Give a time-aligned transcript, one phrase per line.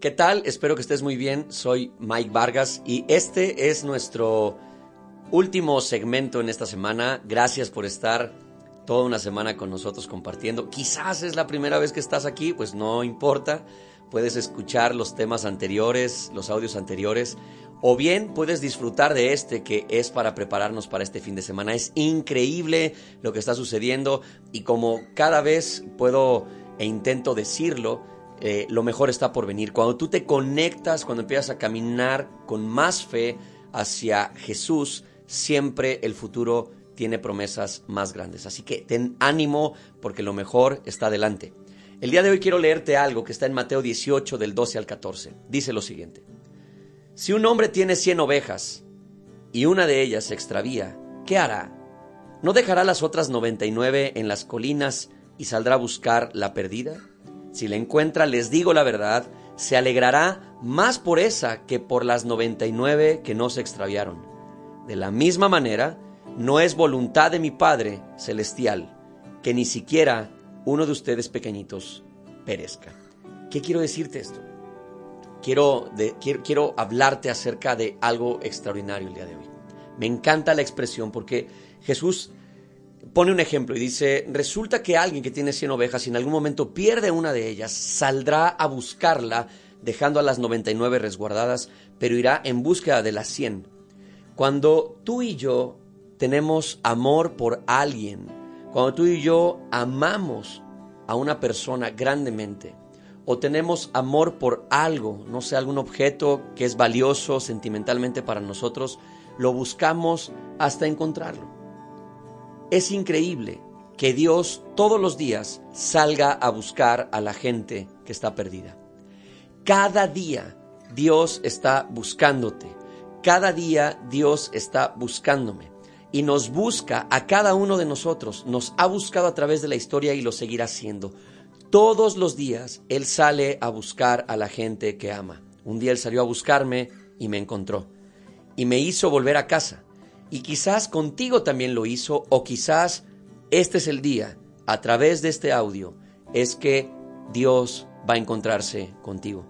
[0.00, 0.42] ¿Qué tal?
[0.46, 1.46] Espero que estés muy bien.
[1.50, 4.56] Soy Mike Vargas y este es nuestro
[5.32, 7.20] último segmento en esta semana.
[7.24, 8.32] Gracias por estar
[8.86, 10.70] toda una semana con nosotros compartiendo.
[10.70, 13.66] Quizás es la primera vez que estás aquí, pues no importa.
[14.08, 17.36] Puedes escuchar los temas anteriores, los audios anteriores,
[17.82, 21.74] o bien puedes disfrutar de este que es para prepararnos para este fin de semana.
[21.74, 24.22] Es increíble lo que está sucediendo
[24.52, 26.46] y como cada vez puedo
[26.78, 29.72] e intento decirlo, eh, lo mejor está por venir.
[29.72, 33.36] Cuando tú te conectas, cuando empiezas a caminar con más fe
[33.72, 38.46] hacia Jesús, siempre el futuro tiene promesas más grandes.
[38.46, 41.52] Así que ten ánimo porque lo mejor está adelante.
[42.00, 44.86] El día de hoy quiero leerte algo que está en Mateo 18 del 12 al
[44.86, 45.34] 14.
[45.48, 46.22] Dice lo siguiente.
[47.14, 48.84] Si un hombre tiene 100 ovejas
[49.52, 50.96] y una de ellas se extravía,
[51.26, 51.74] ¿qué hará?
[52.42, 56.96] ¿No dejará las otras 99 en las colinas y saldrá a buscar la perdida?
[57.52, 59.26] Si la encuentra, les digo la verdad,
[59.56, 64.22] se alegrará más por esa que por las 99 que no se extraviaron.
[64.86, 65.98] De la misma manera,
[66.36, 68.94] no es voluntad de mi Padre celestial
[69.42, 70.30] que ni siquiera
[70.64, 72.04] uno de ustedes pequeñitos
[72.44, 72.92] perezca.
[73.50, 74.40] ¿Qué quiero decirte esto?
[75.42, 75.90] Quiero,
[76.20, 79.44] quiero, quiero hablarte acerca de algo extraordinario el día de hoy.
[79.98, 81.48] Me encanta la expresión porque
[81.82, 82.30] Jesús
[83.12, 86.32] pone un ejemplo y dice, resulta que alguien que tiene 100 ovejas y en algún
[86.32, 89.48] momento pierde una de ellas, saldrá a buscarla
[89.82, 93.66] dejando a las 99 resguardadas, pero irá en búsqueda de las 100.
[94.34, 95.78] Cuando tú y yo
[96.16, 98.26] tenemos amor por alguien,
[98.72, 100.62] cuando tú y yo amamos
[101.06, 102.74] a una persona grandemente,
[103.24, 108.98] o tenemos amor por algo, no sé, algún objeto que es valioso sentimentalmente para nosotros,
[109.38, 111.57] lo buscamos hasta encontrarlo.
[112.70, 113.62] Es increíble
[113.96, 118.76] que Dios todos los días salga a buscar a la gente que está perdida.
[119.64, 120.56] Cada día
[120.94, 122.66] Dios está buscándote.
[123.22, 125.70] Cada día Dios está buscándome.
[126.12, 128.44] Y nos busca a cada uno de nosotros.
[128.46, 131.12] Nos ha buscado a través de la historia y lo seguirá haciendo.
[131.70, 135.42] Todos los días Él sale a buscar a la gente que ama.
[135.64, 137.86] Un día Él salió a buscarme y me encontró.
[138.56, 139.84] Y me hizo volver a casa.
[140.30, 143.04] Y quizás contigo también lo hizo o quizás
[143.50, 145.94] este es el día, a través de este audio,
[146.34, 146.90] es que
[147.32, 149.46] Dios va a encontrarse contigo.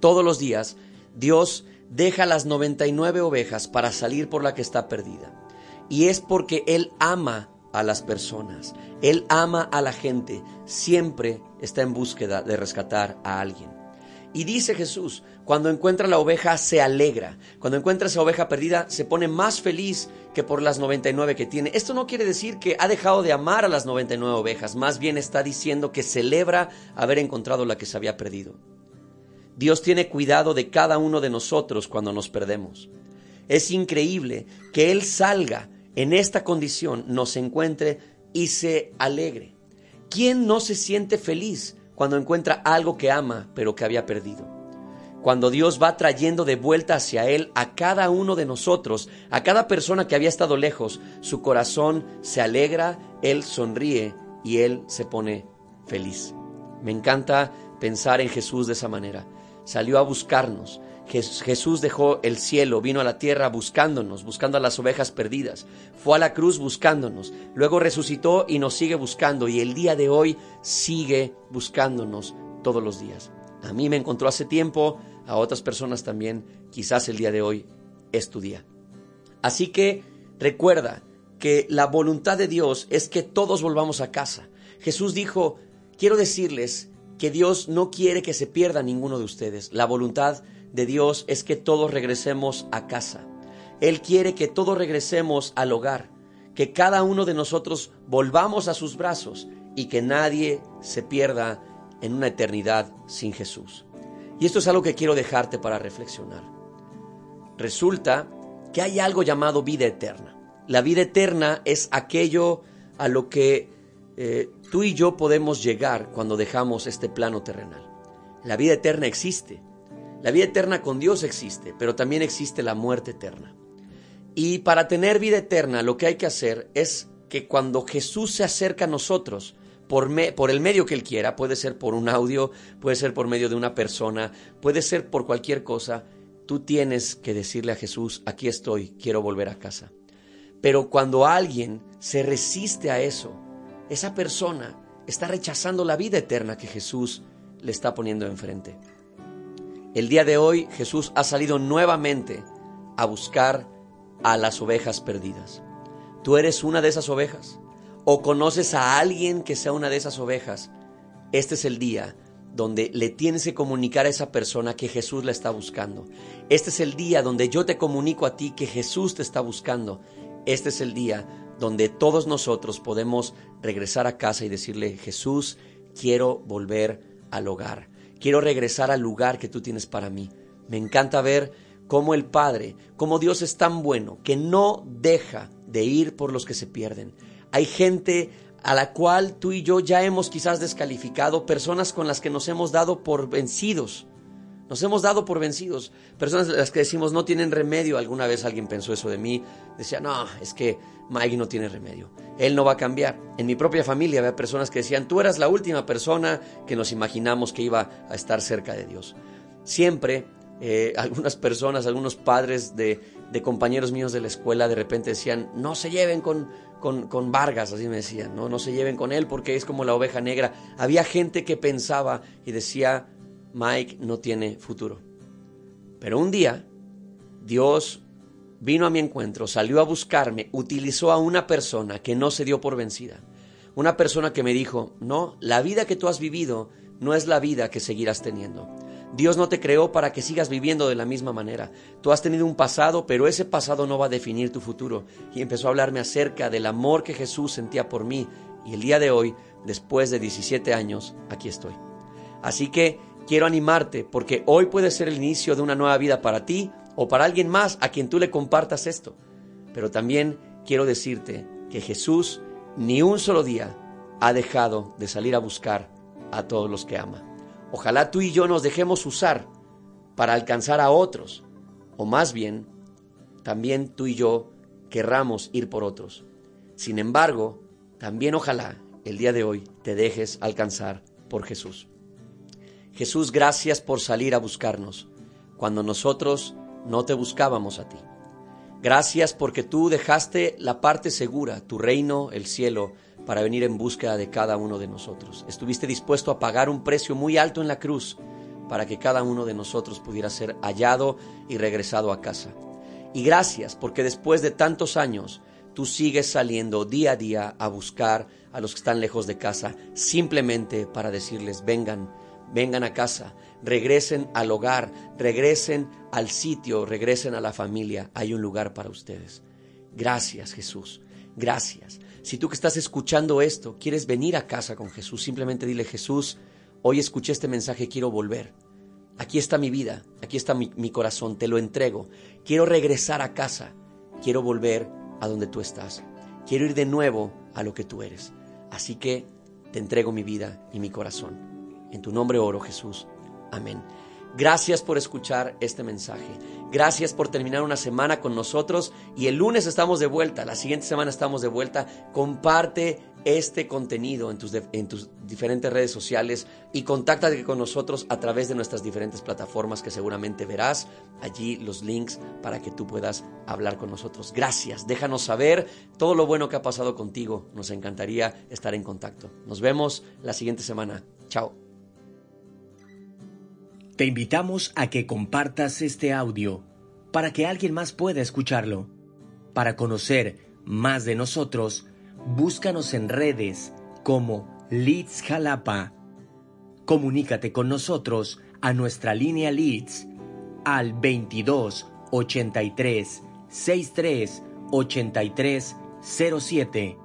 [0.00, 0.76] Todos los días
[1.14, 5.32] Dios deja las 99 ovejas para salir por la que está perdida.
[5.88, 11.82] Y es porque Él ama a las personas, Él ama a la gente, siempre está
[11.82, 13.83] en búsqueda de rescatar a alguien.
[14.34, 17.38] Y dice Jesús, cuando encuentra la oveja se alegra.
[17.60, 21.70] Cuando encuentra esa oveja perdida se pone más feliz que por las 99 que tiene.
[21.72, 25.18] Esto no quiere decir que ha dejado de amar a las 99 ovejas, más bien
[25.18, 28.56] está diciendo que celebra haber encontrado la que se había perdido.
[29.56, 32.90] Dios tiene cuidado de cada uno de nosotros cuando nos perdemos.
[33.46, 38.00] Es increíble que Él salga en esta condición, nos encuentre
[38.32, 39.54] y se alegre.
[40.10, 44.54] ¿Quién no se siente feliz cuando encuentra algo que ama pero que había perdido.
[45.22, 49.66] Cuando Dios va trayendo de vuelta hacia Él a cada uno de nosotros, a cada
[49.68, 55.46] persona que había estado lejos, su corazón se alegra, Él sonríe y Él se pone
[55.86, 56.34] feliz.
[56.82, 59.26] Me encanta pensar en Jesús de esa manera.
[59.64, 64.78] Salió a buscarnos, Jesús dejó el cielo, vino a la tierra buscándonos, buscando a las
[64.78, 65.66] ovejas perdidas.
[66.02, 67.32] Fue a la cruz buscándonos.
[67.54, 69.46] Luego resucitó y nos sigue buscando.
[69.46, 73.30] Y el día de hoy sigue buscándonos todos los días.
[73.62, 76.44] A mí me encontró hace tiempo, a otras personas también.
[76.70, 77.66] Quizás el día de hoy
[78.12, 78.64] es tu día.
[79.42, 80.02] Así que
[80.38, 81.02] recuerda
[81.38, 84.48] que la voluntad de Dios es que todos volvamos a casa.
[84.80, 85.58] Jesús dijo,
[85.98, 89.72] quiero decirles que Dios no quiere que se pierda ninguno de ustedes.
[89.72, 90.42] La voluntad
[90.74, 93.24] de Dios es que todos regresemos a casa.
[93.80, 96.10] Él quiere que todos regresemos al hogar,
[96.54, 99.46] que cada uno de nosotros volvamos a sus brazos
[99.76, 101.62] y que nadie se pierda
[102.02, 103.86] en una eternidad sin Jesús.
[104.40, 106.42] Y esto es algo que quiero dejarte para reflexionar.
[107.56, 108.28] Resulta
[108.72, 110.36] que hay algo llamado vida eterna.
[110.66, 112.62] La vida eterna es aquello
[112.98, 113.68] a lo que
[114.16, 117.88] eh, tú y yo podemos llegar cuando dejamos este plano terrenal.
[118.42, 119.62] La vida eterna existe
[120.24, 123.54] la vida eterna con Dios existe, pero también existe la muerte eterna.
[124.34, 128.42] Y para tener vida eterna lo que hay que hacer es que cuando Jesús se
[128.42, 129.54] acerca a nosotros,
[129.86, 130.08] por,
[130.50, 133.54] el medio que Él quiera, puede ser por un audio, puede ser por medio de
[133.54, 134.32] una persona,
[134.62, 136.04] puede ser por cualquier cosa,
[136.46, 139.92] tú tienes que decirle a Jesús, aquí estoy, quiero volver a casa.
[140.62, 143.38] Pero cuando alguien se resiste a eso,
[143.90, 147.24] esa persona está rechazando la vida eterna que Jesús
[147.60, 148.78] le está poniendo enfrente.
[149.94, 152.42] El día de hoy Jesús ha salido nuevamente
[152.96, 153.68] a buscar
[154.24, 155.62] a las ovejas perdidas.
[156.24, 157.60] ¿Tú eres una de esas ovejas?
[158.04, 160.72] ¿O conoces a alguien que sea una de esas ovejas?
[161.30, 162.16] Este es el día
[162.56, 166.06] donde le tienes que comunicar a esa persona que Jesús la está buscando.
[166.48, 170.00] Este es el día donde yo te comunico a ti que Jesús te está buscando.
[170.44, 173.32] Este es el día donde todos nosotros podemos
[173.62, 175.56] regresar a casa y decirle, Jesús,
[175.94, 177.00] quiero volver
[177.30, 177.93] al hogar.
[178.24, 180.30] Quiero regresar al lugar que tú tienes para mí.
[180.66, 181.52] Me encanta ver
[181.86, 186.46] cómo el Padre, cómo Dios es tan bueno que no deja de ir por los
[186.46, 187.14] que se pierden.
[187.52, 188.30] Hay gente
[188.62, 192.48] a la cual tú y yo ya hemos quizás descalificado, personas con las que nos
[192.48, 194.06] hemos dado por vencidos.
[194.68, 195.92] Nos hemos dado por vencidos.
[196.18, 197.98] Personas las que decimos no tienen remedio.
[197.98, 199.42] Alguna vez alguien pensó eso de mí.
[199.76, 200.78] Decía, no, es que
[201.10, 202.10] Mike no tiene remedio.
[202.38, 203.18] Él no va a cambiar.
[203.36, 206.92] En mi propia familia había personas que decían, tú eras la última persona que nos
[206.92, 209.14] imaginamos que iba a estar cerca de Dios.
[209.64, 210.26] Siempre
[210.60, 213.00] eh, algunas personas, algunos padres de,
[213.32, 216.48] de, compañeros míos de la escuela de repente decían, no se lleven con,
[216.80, 218.48] con, Vargas, así me decían, ¿no?
[218.48, 220.52] no se lleven con él porque es como la oveja negra.
[220.78, 223.06] Había gente que pensaba y decía,
[223.54, 225.00] Mike no tiene futuro.
[226.00, 226.66] Pero un día,
[227.44, 228.02] Dios
[228.60, 232.60] vino a mi encuentro, salió a buscarme, utilizó a una persona que no se dio
[232.60, 233.20] por vencida.
[233.76, 236.70] Una persona que me dijo, no, la vida que tú has vivido
[237.00, 238.68] no es la vida que seguirás teniendo.
[239.16, 241.70] Dios no te creó para que sigas viviendo de la misma manera.
[242.00, 245.04] Tú has tenido un pasado, pero ese pasado no va a definir tu futuro.
[245.32, 248.26] Y empezó a hablarme acerca del amor que Jesús sentía por mí.
[248.66, 249.34] Y el día de hoy,
[249.64, 251.74] después de 17 años, aquí estoy.
[252.42, 256.46] Así que quiero animarte porque hoy puede ser el inicio de una nueva vida para
[256.46, 259.16] ti o para alguien más a quien tú le compartas esto.
[259.72, 262.40] Pero también quiero decirte que Jesús
[262.76, 263.76] ni un solo día
[264.20, 265.90] ha dejado de salir a buscar
[266.30, 267.22] a todos los que ama.
[267.72, 269.48] Ojalá tú y yo nos dejemos usar
[270.14, 271.44] para alcanzar a otros,
[271.96, 272.66] o más bien,
[273.42, 274.52] también tú y yo
[274.90, 276.24] querramos ir por otros.
[276.76, 277.62] Sin embargo,
[277.98, 281.88] también ojalá el día de hoy te dejes alcanzar por Jesús.
[282.94, 285.08] Jesús, gracias por salir a buscarnos
[285.56, 286.54] cuando nosotros
[286.86, 287.96] no te buscábamos a ti.
[288.82, 292.92] Gracias porque tú dejaste la parte segura, tu reino, el cielo,
[293.26, 295.44] para venir en búsqueda de cada uno de nosotros.
[295.48, 298.16] Estuviste dispuesto a pagar un precio muy alto en la cruz
[298.68, 301.16] para que cada uno de nosotros pudiera ser hallado
[301.48, 302.50] y regresado a casa.
[303.12, 305.40] Y gracias porque después de tantos años
[305.74, 309.74] tú sigues saliendo día a día a buscar a los que están lejos de casa
[309.94, 312.08] simplemente para decirles vengan,
[312.54, 318.40] vengan a casa, regresen al hogar, regresen al sitio, regresen a la familia, hay un
[318.40, 319.42] lugar para ustedes.
[319.94, 321.00] Gracias Jesús,
[321.36, 322.00] gracias.
[322.22, 326.38] Si tú que estás escuchando esto quieres venir a casa con Jesús, simplemente dile Jesús,
[326.82, 328.54] hoy escuché este mensaje, quiero volver.
[329.18, 332.08] Aquí está mi vida, aquí está mi, corazón, te lo entrego.
[332.44, 333.72] Quiero regresar a casa,
[334.22, 334.88] quiero volver
[335.20, 336.02] a donde tú estás.
[336.46, 338.32] Quiero ir de nuevo a lo que tú eres.
[338.70, 339.24] Así que
[339.70, 341.53] te entrego mi vida y mi corazón.
[341.94, 343.06] En tu nombre oro, Jesús.
[343.52, 343.80] Amén.
[344.36, 346.26] Gracias por escuchar este mensaje.
[346.72, 350.86] Gracias por terminar una semana con nosotros y el lunes estamos de vuelta, la siguiente
[350.86, 351.86] semana estamos de vuelta.
[352.12, 358.18] Comparte este contenido en tus, en tus diferentes redes sociales y contáctate con nosotros a
[358.18, 360.88] través de nuestras diferentes plataformas que seguramente verás
[361.20, 364.32] allí los links para que tú puedas hablar con nosotros.
[364.34, 367.46] Gracias, déjanos saber todo lo bueno que ha pasado contigo.
[367.54, 369.30] Nos encantaría estar en contacto.
[369.46, 371.04] Nos vemos la siguiente semana.
[371.28, 371.63] Chao.
[373.96, 376.64] Te invitamos a que compartas este audio
[377.12, 378.88] para que alguien más pueda escucharlo.
[379.52, 381.86] Para conocer más de nosotros,
[382.26, 383.72] búscanos en redes
[384.02, 385.92] como Leeds Jalapa.
[386.86, 390.08] Comunícate con nosotros a nuestra línea Leeds
[390.64, 397.03] al 22 83 63 83 07